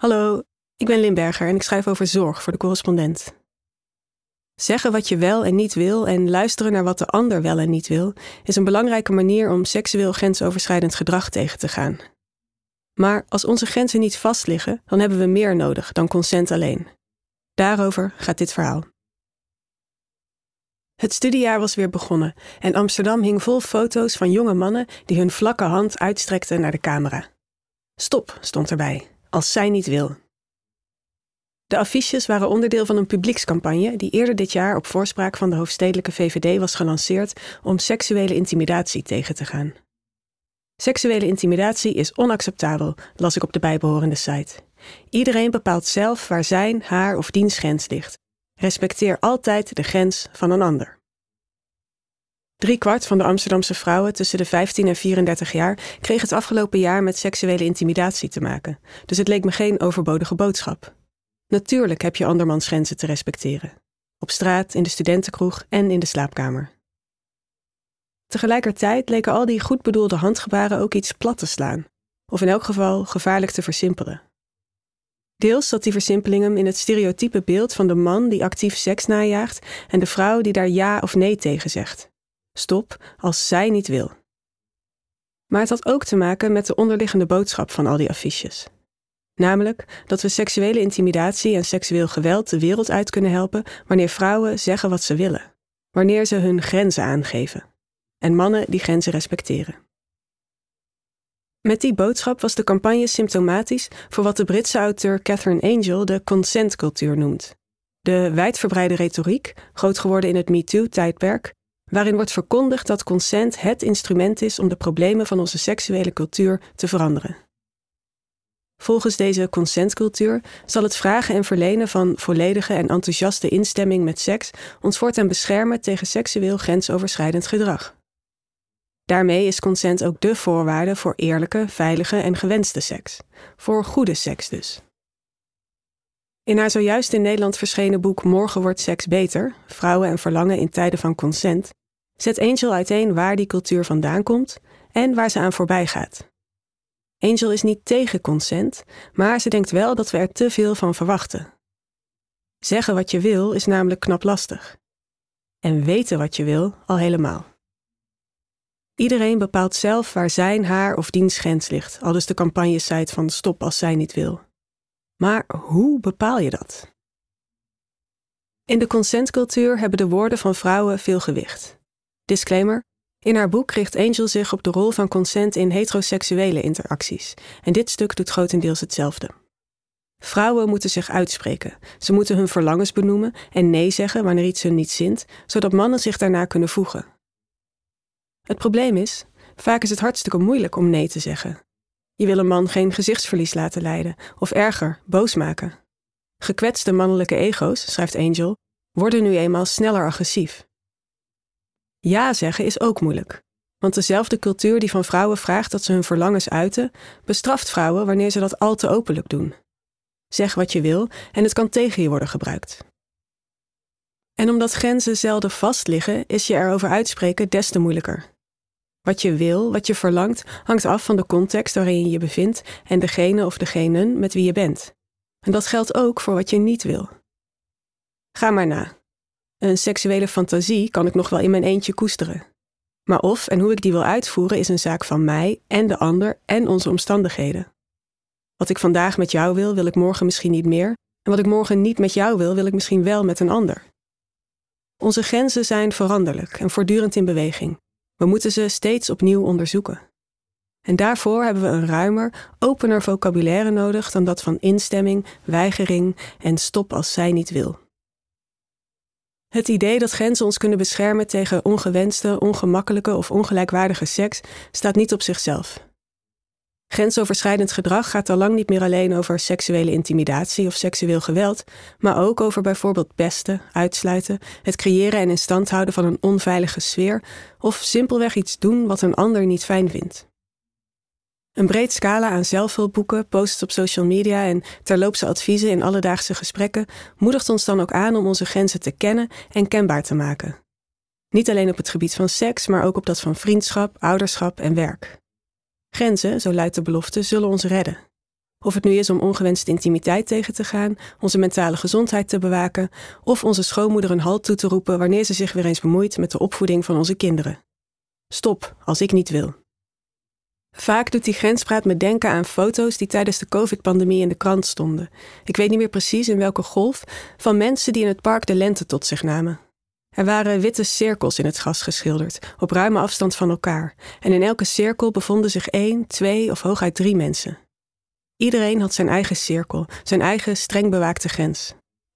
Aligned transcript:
Hallo, 0.00 0.42
ik 0.76 0.86
ben 0.86 1.00
Limberger 1.00 1.48
en 1.48 1.54
ik 1.54 1.62
schrijf 1.62 1.88
over 1.88 2.06
zorg 2.06 2.42
voor 2.42 2.52
de 2.52 2.58
correspondent. 2.58 3.34
Zeggen 4.54 4.92
wat 4.92 5.08
je 5.08 5.16
wel 5.16 5.44
en 5.44 5.54
niet 5.54 5.74
wil 5.74 6.06
en 6.06 6.30
luisteren 6.30 6.72
naar 6.72 6.84
wat 6.84 6.98
de 6.98 7.06
ander 7.06 7.42
wel 7.42 7.58
en 7.58 7.70
niet 7.70 7.88
wil, 7.88 8.12
is 8.44 8.56
een 8.56 8.64
belangrijke 8.64 9.12
manier 9.12 9.50
om 9.50 9.64
seksueel 9.64 10.12
grensoverschrijdend 10.12 10.94
gedrag 10.94 11.28
tegen 11.28 11.58
te 11.58 11.68
gaan. 11.68 11.98
Maar 12.94 13.24
als 13.28 13.44
onze 13.44 13.66
grenzen 13.66 14.00
niet 14.00 14.16
vast 14.16 14.46
liggen, 14.46 14.82
dan 14.86 14.98
hebben 14.98 15.18
we 15.18 15.26
meer 15.26 15.56
nodig 15.56 15.92
dan 15.92 16.08
consent 16.08 16.50
alleen. 16.50 16.86
Daarover 17.54 18.14
gaat 18.16 18.38
dit 18.38 18.52
verhaal. 18.52 18.84
Het 20.94 21.12
studiejaar 21.12 21.60
was 21.60 21.74
weer 21.74 21.90
begonnen 21.90 22.34
en 22.60 22.74
Amsterdam 22.74 23.22
hing 23.22 23.42
vol 23.42 23.60
foto's 23.60 24.16
van 24.16 24.30
jonge 24.30 24.54
mannen 24.54 24.86
die 25.04 25.18
hun 25.18 25.30
vlakke 25.30 25.64
hand 25.64 25.98
uitstrekten 25.98 26.60
naar 26.60 26.70
de 26.70 26.80
camera. 26.80 27.26
Stop, 27.94 28.38
stond 28.40 28.70
erbij 28.70 29.17
als 29.30 29.52
zij 29.52 29.70
niet 29.70 29.86
wil. 29.86 30.16
De 31.66 31.78
affiches 31.78 32.26
waren 32.26 32.48
onderdeel 32.48 32.86
van 32.86 32.96
een 32.96 33.06
publiekscampagne 33.06 33.96
die 33.96 34.10
eerder 34.10 34.34
dit 34.34 34.52
jaar 34.52 34.76
op 34.76 34.86
voorspraak 34.86 35.36
van 35.36 35.50
de 35.50 35.56
hoofdstedelijke 35.56 36.12
VVD 36.12 36.58
was 36.58 36.74
gelanceerd 36.74 37.58
om 37.62 37.78
seksuele 37.78 38.34
intimidatie 38.34 39.02
tegen 39.02 39.34
te 39.34 39.44
gaan. 39.44 39.74
Seksuele 40.76 41.26
intimidatie 41.26 41.94
is 41.94 42.14
onacceptabel, 42.14 42.94
las 43.16 43.36
ik 43.36 43.42
op 43.42 43.52
de 43.52 43.58
bijbehorende 43.58 44.14
site. 44.14 44.54
Iedereen 45.10 45.50
bepaalt 45.50 45.84
zelf 45.84 46.28
waar 46.28 46.44
zijn, 46.44 46.82
haar 46.82 47.16
of 47.16 47.30
diens 47.30 47.58
grens 47.58 47.88
ligt. 47.88 48.18
Respecteer 48.54 49.16
altijd 49.20 49.76
de 49.76 49.82
grens 49.82 50.28
van 50.32 50.50
een 50.50 50.62
ander. 50.62 50.97
Drie 52.58 52.78
kwart 52.78 53.06
van 53.06 53.18
de 53.18 53.24
Amsterdamse 53.24 53.74
vrouwen 53.74 54.12
tussen 54.12 54.38
de 54.38 54.44
15 54.44 54.86
en 54.86 54.96
34 54.96 55.52
jaar 55.52 55.78
kreeg 56.00 56.20
het 56.20 56.32
afgelopen 56.32 56.78
jaar 56.78 57.02
met 57.02 57.16
seksuele 57.16 57.64
intimidatie 57.64 58.28
te 58.28 58.40
maken. 58.40 58.78
Dus 59.06 59.18
het 59.18 59.28
leek 59.28 59.44
me 59.44 59.52
geen 59.52 59.80
overbodige 59.80 60.34
boodschap. 60.34 60.94
Natuurlijk 61.46 62.02
heb 62.02 62.16
je 62.16 62.24
andermans 62.24 62.66
grenzen 62.66 62.96
te 62.96 63.06
respecteren. 63.06 63.72
Op 64.18 64.30
straat, 64.30 64.74
in 64.74 64.82
de 64.82 64.88
studentenkroeg 64.88 65.64
en 65.68 65.90
in 65.90 65.98
de 65.98 66.06
slaapkamer. 66.06 66.70
Tegelijkertijd 68.26 69.08
leken 69.08 69.32
al 69.32 69.46
die 69.46 69.60
goed 69.60 69.82
bedoelde 69.82 70.16
handgebaren 70.16 70.78
ook 70.78 70.94
iets 70.94 71.12
plat 71.12 71.38
te 71.38 71.46
slaan, 71.46 71.86
of 72.32 72.40
in 72.40 72.48
elk 72.48 72.62
geval 72.62 73.04
gevaarlijk 73.04 73.52
te 73.52 73.62
versimpelen. 73.62 74.22
Deels 75.36 75.68
zat 75.68 75.82
die 75.82 75.92
versimpeling 75.92 76.42
hem 76.42 76.56
in 76.56 76.66
het 76.66 76.76
stereotype 76.76 77.42
beeld 77.42 77.74
van 77.74 77.86
de 77.86 77.94
man 77.94 78.28
die 78.28 78.44
actief 78.44 78.76
seks 78.76 79.06
najaagt 79.06 79.66
en 79.88 80.00
de 80.00 80.06
vrouw 80.06 80.40
die 80.40 80.52
daar 80.52 80.68
ja 80.68 80.98
of 80.98 81.14
nee 81.14 81.36
tegen 81.36 81.70
zegt. 81.70 82.10
Stop 82.58 83.14
als 83.16 83.48
zij 83.48 83.70
niet 83.70 83.88
wil. 83.88 84.10
Maar 85.46 85.60
het 85.60 85.70
had 85.70 85.86
ook 85.86 86.04
te 86.04 86.16
maken 86.16 86.52
met 86.52 86.66
de 86.66 86.74
onderliggende 86.74 87.26
boodschap 87.26 87.70
van 87.70 87.86
al 87.86 87.96
die 87.96 88.08
affiches. 88.08 88.66
Namelijk 89.34 90.04
dat 90.06 90.22
we 90.22 90.28
seksuele 90.28 90.80
intimidatie 90.80 91.54
en 91.54 91.64
seksueel 91.64 92.08
geweld 92.08 92.50
de 92.50 92.58
wereld 92.58 92.90
uit 92.90 93.10
kunnen 93.10 93.30
helpen 93.30 93.64
wanneer 93.86 94.08
vrouwen 94.08 94.58
zeggen 94.58 94.90
wat 94.90 95.02
ze 95.02 95.14
willen, 95.14 95.54
wanneer 95.90 96.26
ze 96.26 96.34
hun 96.34 96.62
grenzen 96.62 97.04
aangeven 97.04 97.64
en 98.18 98.34
mannen 98.34 98.64
die 98.68 98.80
grenzen 98.80 99.12
respecteren. 99.12 99.76
Met 101.60 101.80
die 101.80 101.94
boodschap 101.94 102.40
was 102.40 102.54
de 102.54 102.64
campagne 102.64 103.06
symptomatisch 103.06 103.88
voor 104.08 104.24
wat 104.24 104.36
de 104.36 104.44
Britse 104.44 104.78
auteur 104.78 105.22
Catherine 105.22 105.60
Angel 105.60 106.04
de 106.04 106.24
consentcultuur 106.24 107.16
noemt. 107.16 107.56
De 108.00 108.30
wijdverbreide 108.34 108.94
retoriek, 108.94 109.54
groot 109.72 109.98
geworden 109.98 110.30
in 110.30 110.36
het 110.36 110.48
MeToo-tijdperk, 110.48 111.56
waarin 111.90 112.14
wordt 112.14 112.32
verkondigd 112.32 112.86
dat 112.86 113.04
consent 113.04 113.60
het 113.60 113.82
instrument 113.82 114.42
is 114.42 114.58
om 114.58 114.68
de 114.68 114.76
problemen 114.76 115.26
van 115.26 115.38
onze 115.38 115.58
seksuele 115.58 116.12
cultuur 116.12 116.60
te 116.74 116.88
veranderen. 116.88 117.36
Volgens 118.82 119.16
deze 119.16 119.48
consentcultuur 119.48 120.40
zal 120.66 120.82
het 120.82 120.96
vragen 120.96 121.34
en 121.34 121.44
verlenen 121.44 121.88
van 121.88 122.12
volledige 122.16 122.74
en 122.74 122.88
enthousiaste 122.88 123.48
instemming 123.48 124.04
met 124.04 124.18
seks 124.18 124.50
ons 124.80 124.98
voortaan 124.98 125.28
beschermen 125.28 125.80
tegen 125.80 126.06
seksueel 126.06 126.56
grensoverschrijdend 126.56 127.46
gedrag. 127.46 127.96
Daarmee 129.04 129.46
is 129.46 129.60
consent 129.60 130.04
ook 130.04 130.20
de 130.20 130.34
voorwaarde 130.34 130.96
voor 130.96 131.12
eerlijke, 131.16 131.64
veilige 131.68 132.16
en 132.16 132.36
gewenste 132.36 132.80
seks. 132.80 133.20
Voor 133.56 133.84
goede 133.84 134.14
seks 134.14 134.48
dus. 134.48 134.82
In 136.42 136.58
haar 136.58 136.70
zojuist 136.70 137.12
in 137.12 137.22
Nederland 137.22 137.56
verschenen 137.56 138.00
boek 138.00 138.24
Morgen 138.24 138.62
wordt 138.62 138.80
seks 138.80 139.06
beter: 139.06 139.54
Vrouwen 139.66 140.08
en 140.08 140.18
verlangen 140.18 140.58
in 140.58 140.68
tijden 140.68 140.98
van 140.98 141.14
consent 141.14 141.70
zet 142.22 142.38
Angel 142.38 142.72
uiteen 142.72 143.14
waar 143.14 143.36
die 143.36 143.46
cultuur 143.46 143.84
vandaan 143.84 144.22
komt 144.22 144.58
en 144.92 145.14
waar 145.14 145.30
ze 145.30 145.38
aan 145.38 145.52
voorbij 145.52 145.86
gaat. 145.86 146.30
Angel 147.18 147.52
is 147.52 147.62
niet 147.62 147.84
tegen 147.84 148.20
consent, 148.20 148.84
maar 149.12 149.40
ze 149.40 149.48
denkt 149.48 149.70
wel 149.70 149.94
dat 149.94 150.10
we 150.10 150.18
er 150.18 150.32
te 150.32 150.50
veel 150.50 150.74
van 150.74 150.94
verwachten. 150.94 151.54
Zeggen 152.58 152.94
wat 152.94 153.10
je 153.10 153.20
wil 153.20 153.52
is 153.52 153.64
namelijk 153.64 154.00
knap 154.00 154.22
lastig. 154.22 154.78
En 155.58 155.84
weten 155.84 156.18
wat 156.18 156.36
je 156.36 156.44
wil 156.44 156.74
al 156.86 156.98
helemaal. 156.98 157.44
Iedereen 158.94 159.38
bepaalt 159.38 159.74
zelf 159.74 160.12
waar 160.12 160.30
zijn, 160.30 160.64
haar 160.64 160.96
of 160.96 161.10
diens 161.10 161.38
grens 161.38 161.68
ligt, 161.68 162.02
al 162.02 162.12
dus 162.12 162.26
de 162.26 162.34
campagnesite 162.34 163.14
van 163.14 163.30
stop 163.30 163.62
als 163.62 163.78
zij 163.78 163.94
niet 163.94 164.12
wil. 164.12 164.40
Maar 165.16 165.44
hoe 165.56 166.00
bepaal 166.00 166.38
je 166.38 166.50
dat? 166.50 166.94
In 168.64 168.78
de 168.78 168.86
consentcultuur 168.86 169.78
hebben 169.78 169.98
de 169.98 170.08
woorden 170.08 170.38
van 170.38 170.54
vrouwen 170.54 170.98
veel 170.98 171.20
gewicht. 171.20 171.77
Disclaimer. 172.28 172.84
In 173.18 173.36
haar 173.36 173.48
boek 173.48 173.70
richt 173.70 173.96
Angel 173.96 174.28
zich 174.28 174.52
op 174.52 174.62
de 174.62 174.70
rol 174.70 174.90
van 174.90 175.08
consent 175.08 175.56
in 175.56 175.70
heteroseksuele 175.70 176.60
interacties. 176.60 177.34
En 177.62 177.72
dit 177.72 177.90
stuk 177.90 178.16
doet 178.16 178.28
grotendeels 178.28 178.80
hetzelfde. 178.80 179.30
Vrouwen 180.22 180.68
moeten 180.68 180.90
zich 180.90 181.10
uitspreken. 181.10 181.78
Ze 181.98 182.12
moeten 182.12 182.36
hun 182.36 182.48
verlangens 182.48 182.92
benoemen 182.92 183.34
en 183.50 183.70
nee 183.70 183.90
zeggen 183.90 184.24
wanneer 184.24 184.44
iets 184.44 184.62
hun 184.62 184.74
niet 184.74 184.90
zint, 184.90 185.24
zodat 185.46 185.72
mannen 185.72 185.98
zich 185.98 186.16
daarna 186.16 186.44
kunnen 186.44 186.68
voegen. 186.68 187.06
Het 188.46 188.58
probleem 188.58 188.96
is, 188.96 189.24
vaak 189.56 189.82
is 189.82 189.90
het 189.90 190.00
hartstikke 190.00 190.38
moeilijk 190.38 190.76
om 190.76 190.90
nee 190.90 191.08
te 191.08 191.18
zeggen. 191.18 191.60
Je 192.14 192.26
wil 192.26 192.38
een 192.38 192.46
man 192.46 192.68
geen 192.68 192.92
gezichtsverlies 192.92 193.54
laten 193.54 193.82
lijden, 193.82 194.16
of 194.38 194.50
erger, 194.50 195.00
boos 195.04 195.34
maken. 195.34 195.78
Gekwetste 196.42 196.92
mannelijke 196.92 197.36
ego's, 197.36 197.92
schrijft 197.92 198.14
Angel, 198.14 198.56
worden 198.90 199.22
nu 199.22 199.36
eenmaal 199.36 199.64
sneller 199.64 200.06
agressief. 200.06 200.67
Ja 201.98 202.32
zeggen 202.32 202.64
is 202.64 202.80
ook 202.80 203.00
moeilijk. 203.00 203.42
Want 203.78 203.94
dezelfde 203.94 204.38
cultuur 204.38 204.78
die 204.78 204.90
van 204.90 205.04
vrouwen 205.04 205.36
vraagt 205.36 205.70
dat 205.70 205.82
ze 205.82 205.92
hun 205.92 206.04
verlangens 206.04 206.48
uiten, 206.48 206.90
bestraft 207.24 207.70
vrouwen 207.70 208.06
wanneer 208.06 208.30
ze 208.30 208.40
dat 208.40 208.58
al 208.58 208.74
te 208.74 208.88
openlijk 208.88 209.28
doen. 209.28 209.54
Zeg 210.28 210.54
wat 210.54 210.72
je 210.72 210.80
wil 210.80 211.08
en 211.32 211.42
het 211.42 211.52
kan 211.52 211.68
tegen 211.68 212.02
je 212.02 212.08
worden 212.08 212.28
gebruikt. 212.28 212.84
En 214.34 214.50
omdat 214.50 214.72
grenzen 214.72 215.16
zelden 215.16 215.50
vast 215.50 215.86
liggen, 215.86 216.24
is 216.26 216.46
je 216.46 216.54
erover 216.54 216.88
uitspreken 216.88 217.48
des 217.48 217.70
te 217.70 217.78
moeilijker. 217.78 218.30
Wat 219.00 219.22
je 219.22 219.34
wil, 219.34 219.72
wat 219.72 219.86
je 219.86 219.94
verlangt, 219.94 220.44
hangt 220.64 220.84
af 220.84 221.04
van 221.04 221.16
de 221.16 221.26
context 221.26 221.74
waarin 221.74 222.00
je 222.00 222.10
je 222.10 222.18
bevindt 222.18 222.62
en 222.84 222.98
degene 222.98 223.46
of 223.46 223.58
degenen 223.58 224.18
met 224.18 224.34
wie 224.34 224.44
je 224.44 224.52
bent. 224.52 224.94
En 225.46 225.52
dat 225.52 225.66
geldt 225.66 225.94
ook 225.94 226.20
voor 226.20 226.34
wat 226.34 226.50
je 226.50 226.56
niet 226.56 226.82
wil. 226.82 227.08
Ga 228.32 228.50
maar 228.50 228.66
na. 228.66 228.97
Een 229.58 229.78
seksuele 229.78 230.28
fantasie 230.28 230.90
kan 230.90 231.06
ik 231.06 231.14
nog 231.14 231.28
wel 231.28 231.40
in 231.40 231.50
mijn 231.50 231.64
eentje 231.64 231.94
koesteren. 231.94 232.46
Maar 233.08 233.20
of 233.20 233.48
en 233.48 233.60
hoe 233.60 233.72
ik 233.72 233.80
die 233.80 233.92
wil 233.92 234.04
uitvoeren 234.04 234.58
is 234.58 234.68
een 234.68 234.78
zaak 234.78 235.04
van 235.04 235.24
mij 235.24 235.60
en 235.66 235.86
de 235.86 235.98
ander 235.98 236.40
en 236.44 236.68
onze 236.68 236.90
omstandigheden. 236.90 237.72
Wat 238.56 238.68
ik 238.68 238.78
vandaag 238.78 239.18
met 239.18 239.30
jou 239.30 239.54
wil, 239.54 239.74
wil 239.74 239.86
ik 239.86 239.94
morgen 239.94 240.26
misschien 240.26 240.50
niet 240.50 240.66
meer. 240.66 240.86
En 241.22 241.30
wat 241.30 241.38
ik 241.38 241.46
morgen 241.46 241.80
niet 241.80 241.98
met 241.98 242.14
jou 242.14 242.36
wil, 242.36 242.54
wil 242.54 242.66
ik 242.66 242.72
misschien 242.72 243.02
wel 243.02 243.24
met 243.24 243.40
een 243.40 243.50
ander. 243.50 243.84
Onze 245.02 245.22
grenzen 245.22 245.64
zijn 245.64 245.92
veranderlijk 245.92 246.60
en 246.60 246.70
voortdurend 246.70 247.16
in 247.16 247.24
beweging. 247.24 247.78
We 248.14 248.26
moeten 248.26 248.52
ze 248.52 248.68
steeds 248.68 249.10
opnieuw 249.10 249.42
onderzoeken. 249.42 250.00
En 250.86 250.96
daarvoor 250.96 251.44
hebben 251.44 251.62
we 251.62 251.68
een 251.68 251.86
ruimer, 251.86 252.48
opener 252.58 253.02
vocabulaire 253.02 253.70
nodig 253.70 254.10
dan 254.10 254.24
dat 254.24 254.42
van 254.42 254.58
instemming, 254.58 255.26
weigering 255.44 256.16
en 256.38 256.58
stop 256.58 256.92
als 256.92 257.12
zij 257.12 257.32
niet 257.32 257.50
wil. 257.50 257.87
Het 259.48 259.68
idee 259.68 259.98
dat 259.98 260.10
grenzen 260.10 260.44
ons 260.44 260.58
kunnen 260.58 260.78
beschermen 260.78 261.26
tegen 261.26 261.64
ongewenste, 261.64 262.38
ongemakkelijke 262.38 263.14
of 263.14 263.30
ongelijkwaardige 263.30 264.04
seks 264.04 264.40
staat 264.70 264.94
niet 264.94 265.12
op 265.12 265.22
zichzelf. 265.22 265.86
Grensoverschrijdend 266.88 267.72
gedrag 267.72 268.10
gaat 268.10 268.30
al 268.30 268.36
lang 268.36 268.54
niet 268.54 268.68
meer 268.68 268.82
alleen 268.82 269.14
over 269.14 269.38
seksuele 269.38 269.90
intimidatie 269.90 270.66
of 270.66 270.74
seksueel 270.74 271.20
geweld, 271.20 271.64
maar 271.98 272.18
ook 272.18 272.40
over 272.40 272.62
bijvoorbeeld 272.62 273.14
pesten, 273.14 273.60
uitsluiten, 273.72 274.38
het 274.62 274.76
creëren 274.76 275.20
en 275.20 275.30
in 275.30 275.38
stand 275.38 275.70
houden 275.70 275.94
van 275.94 276.04
een 276.04 276.18
onveilige 276.20 276.80
sfeer 276.80 277.22
of 277.60 277.76
simpelweg 277.76 278.34
iets 278.34 278.58
doen 278.58 278.86
wat 278.86 279.02
een 279.02 279.14
ander 279.14 279.46
niet 279.46 279.64
fijn 279.64 279.90
vindt. 279.90 280.28
Een 281.58 281.66
breed 281.66 281.92
scala 281.92 282.28
aan 282.28 282.44
zelfhulpboeken, 282.44 283.28
posts 283.28 283.62
op 283.62 283.70
social 283.70 284.04
media 284.04 284.44
en 284.44 284.62
terloopse 284.82 285.26
adviezen 285.26 285.70
in 285.70 285.82
alledaagse 285.82 286.34
gesprekken 286.34 286.86
moedigt 287.16 287.48
ons 287.48 287.64
dan 287.64 287.80
ook 287.80 287.92
aan 287.92 288.16
om 288.16 288.26
onze 288.26 288.44
grenzen 288.44 288.80
te 288.80 288.90
kennen 288.90 289.28
en 289.52 289.68
kenbaar 289.68 290.02
te 290.02 290.14
maken. 290.14 290.58
Niet 291.28 291.50
alleen 291.50 291.68
op 291.68 291.76
het 291.76 291.88
gebied 291.88 292.14
van 292.14 292.28
seks, 292.28 292.66
maar 292.66 292.84
ook 292.84 292.96
op 292.96 293.06
dat 293.06 293.20
van 293.20 293.34
vriendschap, 293.34 293.96
ouderschap 293.98 294.60
en 294.60 294.74
werk. 294.74 295.18
Grenzen, 295.90 296.40
zo 296.40 296.52
luidt 296.52 296.74
de 296.74 296.82
belofte, 296.82 297.22
zullen 297.22 297.48
ons 297.48 297.64
redden. 297.64 297.98
Of 298.58 298.74
het 298.74 298.84
nu 298.84 298.92
is 298.92 299.10
om 299.10 299.20
ongewenste 299.20 299.70
intimiteit 299.70 300.26
tegen 300.26 300.54
te 300.54 300.64
gaan, 300.64 300.96
onze 301.20 301.38
mentale 301.38 301.76
gezondheid 301.76 302.28
te 302.28 302.38
bewaken, 302.38 302.90
of 303.24 303.44
onze 303.44 303.62
schoonmoeder 303.62 304.10
een 304.10 304.20
halt 304.20 304.44
toe 304.44 304.56
te 304.56 304.68
roepen 304.68 304.98
wanneer 304.98 305.24
ze 305.24 305.32
zich 305.34 305.52
weer 305.52 305.66
eens 305.66 305.80
bemoeit 305.80 306.18
met 306.18 306.30
de 306.30 306.38
opvoeding 306.38 306.84
van 306.84 306.96
onze 306.96 307.14
kinderen. 307.14 307.64
Stop 308.28 308.76
als 308.84 309.00
ik 309.00 309.12
niet 309.12 309.28
wil. 309.28 309.66
Vaak 310.80 311.10
doet 311.10 311.24
die 311.24 311.34
grenspraat 311.34 311.84
me 311.84 311.96
denken 311.96 312.30
aan 312.30 312.44
foto's 312.44 312.96
die 312.96 313.06
tijdens 313.06 313.38
de 313.38 313.48
COVID-pandemie 313.48 314.20
in 314.20 314.28
de 314.28 314.34
krant 314.34 314.66
stonden. 314.66 315.08
Ik 315.44 315.56
weet 315.56 315.68
niet 315.68 315.78
meer 315.78 315.88
precies 315.88 316.28
in 316.28 316.38
welke 316.38 316.62
golf, 316.62 317.04
van 317.36 317.56
mensen 317.56 317.92
die 317.92 318.02
in 318.02 318.08
het 318.08 318.20
park 318.20 318.46
de 318.46 318.54
lente 318.54 318.86
tot 318.86 319.06
zich 319.06 319.22
namen. 319.22 319.60
Er 320.16 320.24
waren 320.24 320.60
witte 320.60 320.82
cirkels 320.82 321.38
in 321.38 321.44
het 321.44 321.56
gras 321.56 321.82
geschilderd, 321.82 322.54
op 322.58 322.70
ruime 322.70 322.98
afstand 322.98 323.36
van 323.36 323.50
elkaar, 323.50 323.94
en 324.20 324.32
in 324.32 324.42
elke 324.42 324.64
cirkel 324.64 325.10
bevonden 325.10 325.50
zich 325.50 325.68
één, 325.68 326.06
twee 326.06 326.50
of 326.50 326.60
hooguit 326.60 326.94
drie 326.94 327.16
mensen. 327.16 327.58
Iedereen 328.36 328.80
had 328.80 328.94
zijn 328.94 329.08
eigen 329.08 329.36
cirkel, 329.36 329.86
zijn 330.02 330.20
eigen 330.20 330.56
streng 330.56 330.90
bewaakte 330.90 331.28
grens. 331.28 331.74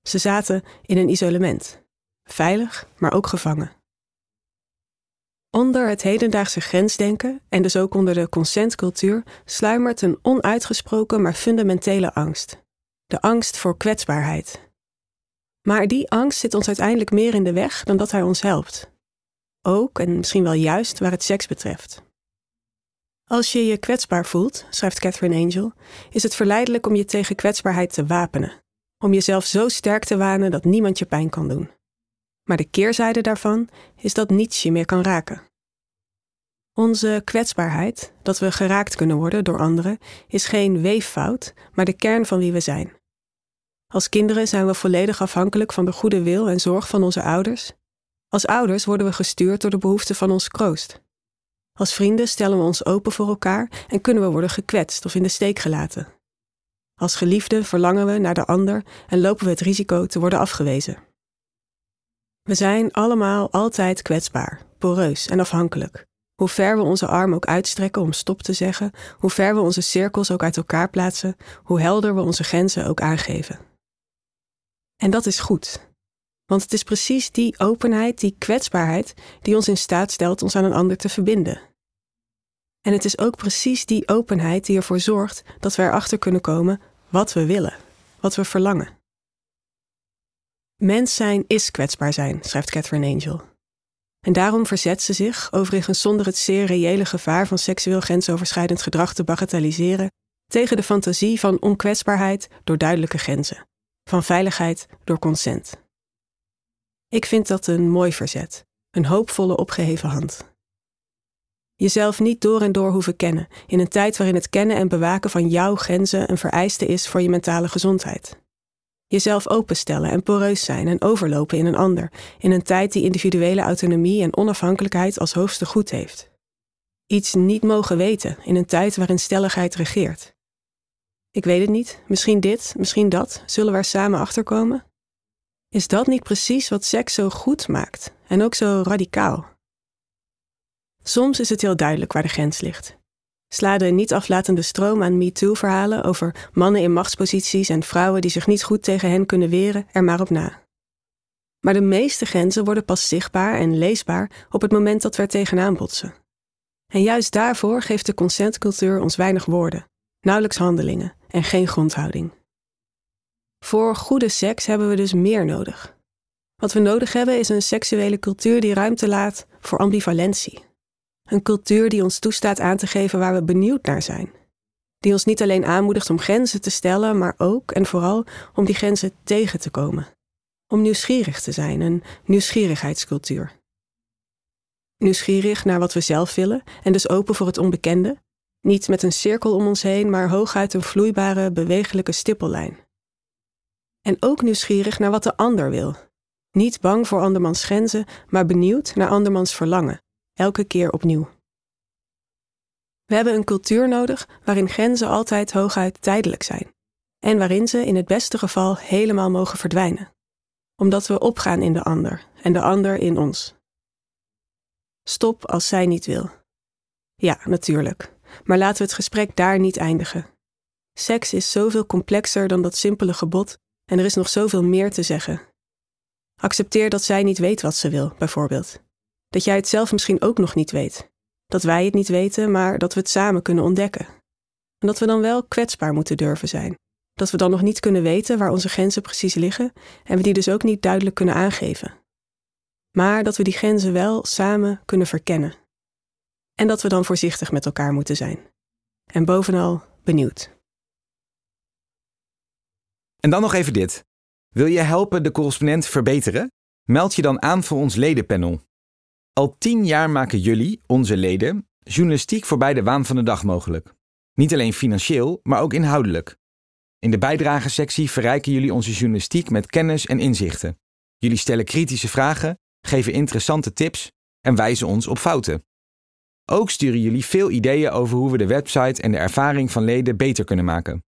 Ze 0.09 0.19
zaten 0.19 0.63
in 0.83 0.97
een 0.97 1.09
isolement. 1.09 1.83
Veilig, 2.25 2.89
maar 2.99 3.13
ook 3.13 3.27
gevangen. 3.27 3.82
Onder 5.57 5.89
het 5.89 6.03
hedendaagse 6.03 6.61
grensdenken 6.61 7.41
en 7.49 7.63
dus 7.63 7.77
ook 7.77 7.95
onder 7.95 8.15
de 8.15 8.29
consentcultuur 8.29 9.23
sluimert 9.45 10.03
een 10.03 10.19
onuitgesproken 10.23 11.23
maar 11.23 11.35
fundamentele 11.35 12.15
angst. 12.15 12.65
De 13.07 13.21
angst 13.21 13.57
voor 13.57 13.77
kwetsbaarheid. 13.77 14.71
Maar 15.63 15.87
die 15.87 16.11
angst 16.11 16.39
zit 16.39 16.55
ons 16.55 16.67
uiteindelijk 16.67 17.11
meer 17.11 17.35
in 17.35 17.45
de 17.45 17.53
weg 17.53 17.85
dan 17.85 17.97
dat 17.97 18.11
hij 18.11 18.23
ons 18.23 18.43
helpt. 18.43 18.91
Ook 19.63 19.99
en 19.99 20.17
misschien 20.17 20.43
wel 20.43 20.53
juist 20.53 20.99
waar 20.99 21.11
het 21.11 21.23
seks 21.23 21.47
betreft. 21.47 22.03
Als 23.25 23.53
je 23.53 23.67
je 23.67 23.79
kwetsbaar 23.79 24.27
voelt, 24.27 24.67
schrijft 24.71 24.99
Catherine 24.99 25.37
Angel, 25.37 25.73
is 26.11 26.23
het 26.23 26.35
verleidelijk 26.35 26.87
om 26.87 26.95
je 26.95 27.05
tegen 27.05 27.37
kwetsbaarheid 27.37 27.93
te 27.93 28.07
wapenen. 28.07 28.63
Om 28.99 29.13
jezelf 29.13 29.45
zo 29.45 29.69
sterk 29.69 30.05
te 30.05 30.17
wanen 30.17 30.51
dat 30.51 30.65
niemand 30.65 30.99
je 30.99 31.07
pijn 31.07 31.29
kan 31.29 31.49
doen. 31.49 31.71
Maar 32.53 32.61
de 32.61 32.71
keerzijde 32.71 33.21
daarvan 33.21 33.69
is 33.97 34.15
dat 34.15 34.31
niets 34.31 34.63
je 34.63 34.73
meer 34.73 34.85
kan 34.85 35.03
raken. 35.03 35.43
Onze 36.73 37.23
kwetsbaarheid, 37.25 38.13
dat 38.23 38.39
we 38.39 38.53
geraakt 38.53 38.97
kunnen 38.97 39.17
worden 39.17 39.45
door 39.45 39.59
anderen, 39.59 39.99
is 40.29 40.47
geen 40.47 40.81
weeffout, 40.81 41.55
maar 41.75 41.85
de 41.85 41.93
kern 41.93 42.27
van 42.27 42.39
wie 42.39 42.53
we 42.53 42.61
zijn. 42.61 42.93
Als 43.87 44.09
kinderen 44.09 44.49
zijn 44.49 44.67
we 44.67 44.75
volledig 44.75 45.21
afhankelijk 45.23 45.73
van 45.73 45.85
de 45.85 45.93
goede 45.93 46.23
wil 46.23 46.49
en 46.49 46.61
zorg 46.61 46.89
van 46.89 47.03
onze 47.03 47.23
ouders. 47.23 47.73
Als 48.29 48.47
ouders 48.47 48.85
worden 48.85 49.07
we 49.07 49.13
gestuurd 49.13 49.61
door 49.61 49.71
de 49.71 49.79
behoeften 49.79 50.15
van 50.15 50.31
ons 50.31 50.49
kroost. 50.49 51.03
Als 51.73 51.95
vrienden 51.95 52.29
stellen 52.29 52.59
we 52.59 52.65
ons 52.65 52.85
open 52.85 53.13
voor 53.13 53.29
elkaar 53.29 53.87
en 53.89 54.01
kunnen 54.01 54.23
we 54.23 54.31
worden 54.31 54.51
gekwetst 54.51 55.05
of 55.05 55.15
in 55.15 55.23
de 55.23 55.29
steek 55.29 55.59
gelaten. 55.59 56.09
Als 56.95 57.15
geliefden 57.15 57.65
verlangen 57.65 58.07
we 58.07 58.19
naar 58.19 58.35
de 58.35 58.45
ander 58.45 58.85
en 59.09 59.21
lopen 59.21 59.45
we 59.45 59.51
het 59.51 59.61
risico 59.61 60.07
te 60.07 60.19
worden 60.19 60.39
afgewezen. 60.39 61.11
We 62.43 62.55
zijn 62.55 62.93
allemaal 62.93 63.51
altijd 63.51 64.03
kwetsbaar, 64.03 64.63
poreus 64.79 65.27
en 65.27 65.41
afhankelijk. 65.41 66.07
Hoe 66.35 66.49
ver 66.49 66.77
we 66.77 66.83
onze 66.83 67.07
arm 67.07 67.35
ook 67.35 67.47
uitstrekken 67.47 68.03
om 68.03 68.13
stop 68.13 68.43
te 68.43 68.53
zeggen, 68.53 68.93
hoe 69.19 69.31
ver 69.31 69.55
we 69.55 69.61
onze 69.61 69.81
cirkels 69.81 70.31
ook 70.31 70.43
uit 70.43 70.57
elkaar 70.57 70.91
plaatsen, 70.91 71.37
hoe 71.63 71.81
helder 71.81 72.15
we 72.15 72.21
onze 72.21 72.45
grenzen 72.45 72.87
ook 72.87 73.01
aangeven. 73.01 73.59
En 74.97 75.11
dat 75.11 75.27
is 75.27 75.41
goed. 75.41 75.91
Want 76.45 76.63
het 76.63 76.73
is 76.73 76.83
precies 76.83 77.31
die 77.31 77.59
openheid, 77.59 78.21
die 78.21 78.37
kwetsbaarheid, 78.39 79.15
die 79.41 79.57
ons 79.57 79.69
in 79.69 79.77
staat 79.77 80.11
stelt 80.11 80.43
ons 80.43 80.57
aan 80.57 80.65
een 80.65 80.73
ander 80.73 80.97
te 80.97 81.09
verbinden. 81.09 81.61
En 82.81 82.93
het 82.93 83.05
is 83.05 83.19
ook 83.19 83.37
precies 83.37 83.87
die 83.87 84.09
openheid 84.09 84.67
die 84.67 84.77
ervoor 84.77 85.01
zorgt 85.01 85.43
dat 85.61 85.77
we 85.77 85.83
erachter 85.83 86.19
kunnen 86.19 86.41
komen 86.41 86.81
wat 87.09 87.33
we 87.33 87.47
willen, 87.47 87.75
wat 88.21 88.35
we 88.35 88.45
verlangen. 88.45 89.02
Mens 90.83 91.15
zijn 91.15 91.45
is 91.47 91.71
kwetsbaar 91.71 92.13
zijn, 92.13 92.39
schrijft 92.41 92.71
Catherine 92.71 93.07
Angel. 93.07 93.41
En 94.21 94.33
daarom 94.33 94.67
verzet 94.67 95.03
ze 95.03 95.13
zich, 95.13 95.53
overigens 95.53 96.01
zonder 96.01 96.27
het 96.27 96.37
zeer 96.37 96.65
reële 96.65 97.05
gevaar 97.05 97.47
van 97.47 97.59
seksueel 97.59 98.01
grensoverschrijdend 98.01 98.83
gedrag 98.83 99.15
te 99.15 99.25
bagatelliseren, 99.25 100.11
tegen 100.51 100.77
de 100.77 100.83
fantasie 100.83 101.41
van 101.41 101.61
onkwetsbaarheid 101.61 102.49
door 102.65 102.79
duidelijke 102.79 103.19
grenzen, 103.19 103.67
van 104.11 104.23
veiligheid 104.23 104.87
door 105.05 105.19
consent. 105.19 105.73
Ik 107.09 107.27
vind 107.27 107.49
dat 107.49 107.67
een 107.67 107.91
mooi 107.91 108.13
verzet, 108.13 108.65
een 108.91 109.07
hoopvolle 109.07 109.57
opgeheven 109.57 110.09
hand. 110.09 110.51
Jezelf 111.75 112.21
niet 112.21 112.41
door 112.41 112.63
en 112.63 112.73
door 112.73 112.91
hoeven 112.91 113.17
kennen, 113.17 113.49
in 113.67 113.81
een 113.81 113.89
tijd 113.89 114.17
waarin 114.17 114.37
het 114.37 114.49
kennen 114.49 114.77
en 114.77 114.89
bewaken 114.89 115.31
van 115.31 115.49
jouw 115.49 115.77
grenzen 115.77 116.31
een 116.31 116.39
vereiste 116.39 116.87
is 116.87 117.09
voor 117.09 117.21
je 117.21 117.29
mentale 117.29 117.69
gezondheid. 117.69 118.42
Jezelf 119.13 119.49
openstellen 119.49 120.11
en 120.11 120.23
poreus 120.23 120.65
zijn 120.65 120.89
en 120.89 121.03
overlopen 121.03 121.59
in 121.59 121.67
een 121.67 121.77
ander, 121.77 122.13
in 122.39 122.51
een 122.51 122.63
tijd 122.63 122.93
die 122.93 123.05
individuele 123.05 123.61
autonomie 123.61 124.23
en 124.23 124.37
onafhankelijkheid 124.37 125.19
als 125.19 125.33
hoogste 125.33 125.67
goed 125.67 125.91
heeft. 125.91 126.31
Iets 127.07 127.35
niet 127.35 127.63
mogen 127.63 127.97
weten 127.97 128.37
in 128.45 128.57
een 128.57 128.67
tijd 128.67 128.97
waarin 128.97 129.19
stelligheid 129.19 129.75
regeert. 129.75 130.35
Ik 131.31 131.45
weet 131.45 131.61
het 131.61 131.71
niet, 131.71 132.03
misschien 132.07 132.41
dit, 132.41 132.75
misschien 132.77 133.09
dat, 133.09 133.43
zullen 133.47 133.73
we 133.73 133.79
er 133.79 133.85
samen 133.85 134.21
achterkomen? 134.21 134.85
Is 135.69 135.89
dat 135.89 136.07
niet 136.07 136.23
precies 136.23 136.69
wat 136.69 136.85
seks 136.85 137.15
zo 137.15 137.31
goed 137.31 137.69
maakt 137.69 138.13
en 138.27 138.43
ook 138.43 138.55
zo 138.55 138.83
radicaal? 138.85 139.47
Soms 141.03 141.41
is 141.41 141.49
het 141.49 141.61
heel 141.61 141.77
duidelijk 141.77 142.13
waar 142.13 142.23
de 142.23 142.29
grens 142.29 142.61
ligt. 142.61 143.01
Sla 143.55 143.79
de 143.79 143.85
niet 143.85 144.13
aflatende 144.13 144.63
stroom 144.63 145.03
aan 145.03 145.19
MeToo-verhalen 145.19 146.05
over 146.05 146.49
mannen 146.53 146.83
in 146.83 146.93
machtsposities 146.93 147.69
en 147.69 147.83
vrouwen 147.83 148.21
die 148.21 148.31
zich 148.31 148.47
niet 148.47 148.63
goed 148.63 148.83
tegen 148.83 149.11
hen 149.11 149.27
kunnen 149.27 149.49
weren 149.49 149.87
er 149.93 150.05
maar 150.05 150.21
op 150.21 150.31
na. 150.31 150.63
Maar 151.61 151.75
de 151.75 151.81
meeste 151.81 152.25
grenzen 152.25 152.65
worden 152.65 152.85
pas 152.85 153.09
zichtbaar 153.09 153.55
en 153.55 153.79
leesbaar 153.79 154.47
op 154.51 154.61
het 154.63 154.73
moment 154.73 155.03
dat 155.03 155.17
we 155.17 155.23
er 155.23 155.29
tegenaan 155.29 155.75
botsen. 155.75 156.15
En 156.93 157.03
juist 157.03 157.33
daarvoor 157.33 157.83
geeft 157.83 158.07
de 158.07 158.15
consentcultuur 158.15 159.01
ons 159.01 159.17
weinig 159.17 159.45
woorden, 159.45 159.87
nauwelijks 160.21 160.57
handelingen 160.57 161.15
en 161.29 161.45
geen 161.45 161.69
grondhouding. 161.69 162.33
Voor 163.65 163.97
goede 163.97 164.29
seks 164.29 164.67
hebben 164.67 164.89
we 164.89 164.97
dus 164.97 165.13
meer 165.13 165.45
nodig. 165.45 165.97
Wat 166.57 166.73
we 166.73 166.81
nodig 166.81 167.13
hebben 167.13 167.39
is 167.39 167.49
een 167.49 167.63
seksuele 167.63 168.19
cultuur 168.19 168.61
die 168.61 168.75
ruimte 168.75 169.09
laat 169.09 169.47
voor 169.61 169.79
ambivalentie. 169.79 170.71
Een 171.33 171.43
cultuur 171.43 171.89
die 171.89 172.03
ons 172.03 172.19
toestaat 172.19 172.61
aan 172.61 172.77
te 172.77 172.87
geven 172.87 173.19
waar 173.19 173.35
we 173.35 173.43
benieuwd 173.43 173.87
naar 173.87 174.03
zijn. 174.03 174.33
Die 174.99 175.13
ons 175.13 175.25
niet 175.25 175.43
alleen 175.43 175.65
aanmoedigt 175.65 176.11
om 176.11 176.19
grenzen 176.19 176.61
te 176.61 176.71
stellen, 176.71 177.19
maar 177.19 177.35
ook 177.37 177.71
en 177.71 177.87
vooral 177.87 178.25
om 178.55 178.65
die 178.65 178.75
grenzen 178.75 179.13
tegen 179.25 179.61
te 179.61 179.71
komen. 179.71 180.07
Om 180.67 180.83
nieuwsgierig 180.83 181.41
te 181.41 181.53
zijn, 181.53 181.81
een 181.81 182.03
nieuwsgierigheidscultuur. 182.25 183.61
Nieuwsgierig 184.97 185.65
naar 185.65 185.79
wat 185.79 185.93
we 185.93 186.01
zelf 186.01 186.35
willen 186.35 186.63
en 186.83 186.93
dus 186.93 187.09
open 187.09 187.35
voor 187.35 187.47
het 187.47 187.59
onbekende. 187.59 188.23
Niet 188.61 188.89
met 188.89 189.03
een 189.03 189.13
cirkel 189.13 189.55
om 189.55 189.67
ons 189.67 189.83
heen, 189.83 190.11
maar 190.11 190.29
hooguit 190.29 190.75
een 190.75 190.83
vloeibare, 190.83 191.53
bewegelijke 191.53 192.13
stippellijn. 192.13 192.79
En 194.01 194.17
ook 194.21 194.43
nieuwsgierig 194.43 194.99
naar 194.99 195.11
wat 195.11 195.23
de 195.23 195.37
ander 195.37 195.71
wil. 195.71 195.95
Niet 196.51 196.81
bang 196.81 197.09
voor 197.09 197.21
andermans 197.21 197.65
grenzen, 197.65 198.05
maar 198.29 198.47
benieuwd 198.47 198.95
naar 198.95 199.09
andermans 199.09 199.55
verlangen 199.55 200.01
elke 200.35 200.65
keer 200.65 200.91
opnieuw. 200.91 201.29
We 203.05 203.15
hebben 203.15 203.35
een 203.35 203.45
cultuur 203.45 203.89
nodig 203.89 204.29
waarin 204.45 204.69
grenzen 204.69 205.09
altijd 205.09 205.53
hooguit 205.53 206.03
tijdelijk 206.03 206.43
zijn 206.43 206.75
en 207.19 207.39
waarin 207.39 207.69
ze 207.69 207.87
in 207.87 207.97
het 207.97 208.07
beste 208.07 208.39
geval 208.39 208.77
helemaal 208.77 209.31
mogen 209.31 209.59
verdwijnen, 209.59 210.13
omdat 210.77 211.07
we 211.07 211.19
opgaan 211.19 211.63
in 211.63 211.73
de 211.73 211.83
ander 211.83 212.27
en 212.43 212.53
de 212.53 212.61
ander 212.61 212.97
in 212.97 213.19
ons. 213.19 213.55
Stop 215.03 215.47
als 215.47 215.69
zij 215.69 215.87
niet 215.87 216.07
wil. 216.07 216.31
Ja, 217.15 217.41
natuurlijk, 217.45 218.13
maar 218.45 218.59
laten 218.59 218.77
we 218.77 218.85
het 218.85 218.93
gesprek 218.93 219.37
daar 219.37 219.59
niet 219.59 219.77
eindigen. 219.77 220.27
Seks 220.93 221.33
is 221.33 221.51
zoveel 221.51 221.87
complexer 221.87 222.49
dan 222.49 222.63
dat 222.63 222.77
simpele 222.77 223.15
gebod 223.15 223.59
en 223.85 223.99
er 223.99 224.05
is 224.05 224.15
nog 224.15 224.29
zoveel 224.29 224.63
meer 224.63 224.91
te 224.91 225.03
zeggen. 225.03 225.41
Accepteer 226.41 226.91
dat 226.91 227.03
zij 227.03 227.23
niet 227.23 227.39
weet 227.39 227.63
wat 227.63 227.75
ze 227.75 227.89
wil, 227.89 228.15
bijvoorbeeld. 228.19 228.81
Dat 229.33 229.45
jij 229.45 229.57
het 229.57 229.69
zelf 229.69 229.93
misschien 229.93 230.23
ook 230.23 230.39
nog 230.39 230.55
niet 230.55 230.71
weet. 230.71 231.11
Dat 231.47 231.63
wij 231.63 231.85
het 231.85 231.95
niet 231.95 232.09
weten, 232.09 232.51
maar 232.51 232.79
dat 232.79 232.95
we 232.95 233.01
het 233.01 233.09
samen 233.09 233.43
kunnen 233.43 233.65
ontdekken. 233.65 234.07
En 234.79 234.87
dat 234.87 234.99
we 234.99 235.07
dan 235.07 235.21
wel 235.21 235.45
kwetsbaar 235.45 235.93
moeten 235.93 236.17
durven 236.17 236.49
zijn. 236.49 236.79
Dat 237.13 237.31
we 237.31 237.37
dan 237.37 237.51
nog 237.51 237.63
niet 237.63 237.81
kunnen 237.81 238.03
weten 238.03 238.39
waar 238.39 238.51
onze 238.51 238.69
grenzen 238.69 239.03
precies 239.03 239.35
liggen 239.35 239.73
en 240.05 240.17
we 240.17 240.23
die 240.23 240.33
dus 240.33 240.49
ook 240.49 240.63
niet 240.63 240.83
duidelijk 240.83 241.15
kunnen 241.15 241.35
aangeven. 241.35 241.95
Maar 242.97 243.25
dat 243.25 243.37
we 243.37 243.43
die 243.43 243.53
grenzen 243.53 243.93
wel 243.93 244.25
samen 244.25 244.81
kunnen 244.85 245.07
verkennen. 245.07 245.55
En 246.55 246.67
dat 246.67 246.83
we 246.83 246.89
dan 246.89 247.05
voorzichtig 247.05 247.53
met 247.53 247.67
elkaar 247.67 247.93
moeten 247.93 248.17
zijn. 248.17 248.51
En 249.13 249.25
bovenal 249.25 249.83
benieuwd. 250.05 250.51
En 253.21 253.31
dan 253.31 253.41
nog 253.41 253.55
even 253.55 253.73
dit. 253.73 254.05
Wil 254.49 254.67
je 254.67 254.81
helpen 254.81 255.23
de 255.23 255.31
correspondent 255.31 255.87
verbeteren? 255.87 256.51
Meld 256.83 257.15
je 257.15 257.23
dan 257.23 257.43
aan 257.43 257.63
voor 257.63 257.79
ons 257.79 257.95
ledenpanel. 257.95 258.61
Al 259.33 259.57
tien 259.59 259.87
jaar 259.87 260.11
maken 260.11 260.39
jullie, 260.39 260.81
onze 260.87 261.17
leden, 261.17 261.69
journalistiek 261.79 262.45
voorbij 262.45 262.75
de 262.75 262.83
waan 262.83 263.05
van 263.05 263.17
de 263.17 263.23
dag 263.23 263.45
mogelijk. 263.45 263.95
Niet 264.35 264.53
alleen 264.53 264.73
financieel, 264.73 265.41
maar 265.43 265.61
ook 265.61 265.73
inhoudelijk. 265.73 266.37
In 266.99 267.11
de 267.11 267.19
bijdragensectie 267.19 268.11
verrijken 268.11 268.53
jullie 268.53 268.75
onze 268.75 268.93
journalistiek 268.93 269.51
met 269.51 269.67
kennis 269.67 270.07
en 270.07 270.19
inzichten. 270.19 270.79
Jullie 271.19 271.37
stellen 271.37 271.65
kritische 271.65 272.09
vragen, 272.09 272.59
geven 272.81 273.13
interessante 273.13 273.73
tips 273.73 274.13
en 274.41 274.57
wijzen 274.57 274.87
ons 274.87 275.07
op 275.07 275.19
fouten. 275.19 275.65
Ook 276.45 276.71
sturen 276.71 277.01
jullie 277.01 277.25
veel 277.25 277.51
ideeën 277.51 277.91
over 277.91 278.17
hoe 278.17 278.31
we 278.31 278.39
de 278.39 278.47
website 278.47 279.03
en 279.03 279.13
de 279.13 279.19
ervaring 279.19 279.71
van 279.71 279.85
leden 279.85 280.17
beter 280.17 280.45
kunnen 280.45 280.65
maken. 280.65 281.05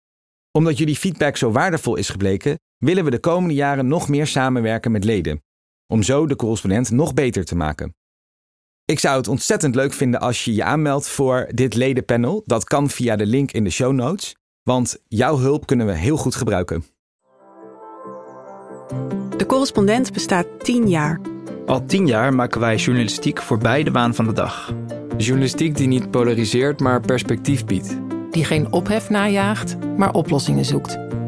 Omdat 0.50 0.78
jullie 0.78 0.96
feedback 0.96 1.36
zo 1.36 1.50
waardevol 1.50 1.96
is 1.96 2.08
gebleken, 2.08 2.58
willen 2.76 3.04
we 3.04 3.10
de 3.10 3.20
komende 3.20 3.54
jaren 3.54 3.86
nog 3.86 4.08
meer 4.08 4.26
samenwerken 4.26 4.92
met 4.92 5.04
leden, 5.04 5.42
om 5.86 6.02
zo 6.02 6.26
de 6.26 6.36
correspondent 6.36 6.90
nog 6.90 7.14
beter 7.14 7.44
te 7.44 7.56
maken. 7.56 7.94
Ik 8.86 8.98
zou 8.98 9.16
het 9.16 9.28
ontzettend 9.28 9.74
leuk 9.74 9.92
vinden 9.92 10.20
als 10.20 10.44
je 10.44 10.54
je 10.54 10.64
aanmeldt 10.64 11.08
voor 11.08 11.48
dit 11.54 11.74
ledenpanel. 11.74 12.42
Dat 12.46 12.64
kan 12.64 12.90
via 12.90 13.16
de 13.16 13.26
link 13.26 13.52
in 13.52 13.64
de 13.64 13.70
show 13.70 13.92
notes, 13.92 14.36
want 14.62 14.96
jouw 15.08 15.38
hulp 15.38 15.66
kunnen 15.66 15.86
we 15.86 15.92
heel 15.92 16.16
goed 16.16 16.34
gebruiken. 16.34 16.84
De 19.36 19.46
correspondent 19.46 20.12
bestaat 20.12 20.46
10 20.58 20.88
jaar. 20.88 21.20
Al 21.66 21.86
tien 21.86 22.06
jaar 22.06 22.34
maken 22.34 22.60
wij 22.60 22.76
journalistiek 22.76 23.42
voorbij 23.42 23.82
de 23.82 23.90
waan 23.90 24.14
van 24.14 24.24
de 24.24 24.32
dag. 24.32 24.72
Journalistiek 25.16 25.76
die 25.76 25.86
niet 25.86 26.10
polariseert, 26.10 26.80
maar 26.80 27.00
perspectief 27.00 27.64
biedt. 27.64 27.96
Die 28.30 28.44
geen 28.44 28.72
ophef 28.72 29.10
najaagt, 29.10 29.76
maar 29.96 30.12
oplossingen 30.12 30.64
zoekt. 30.64 30.98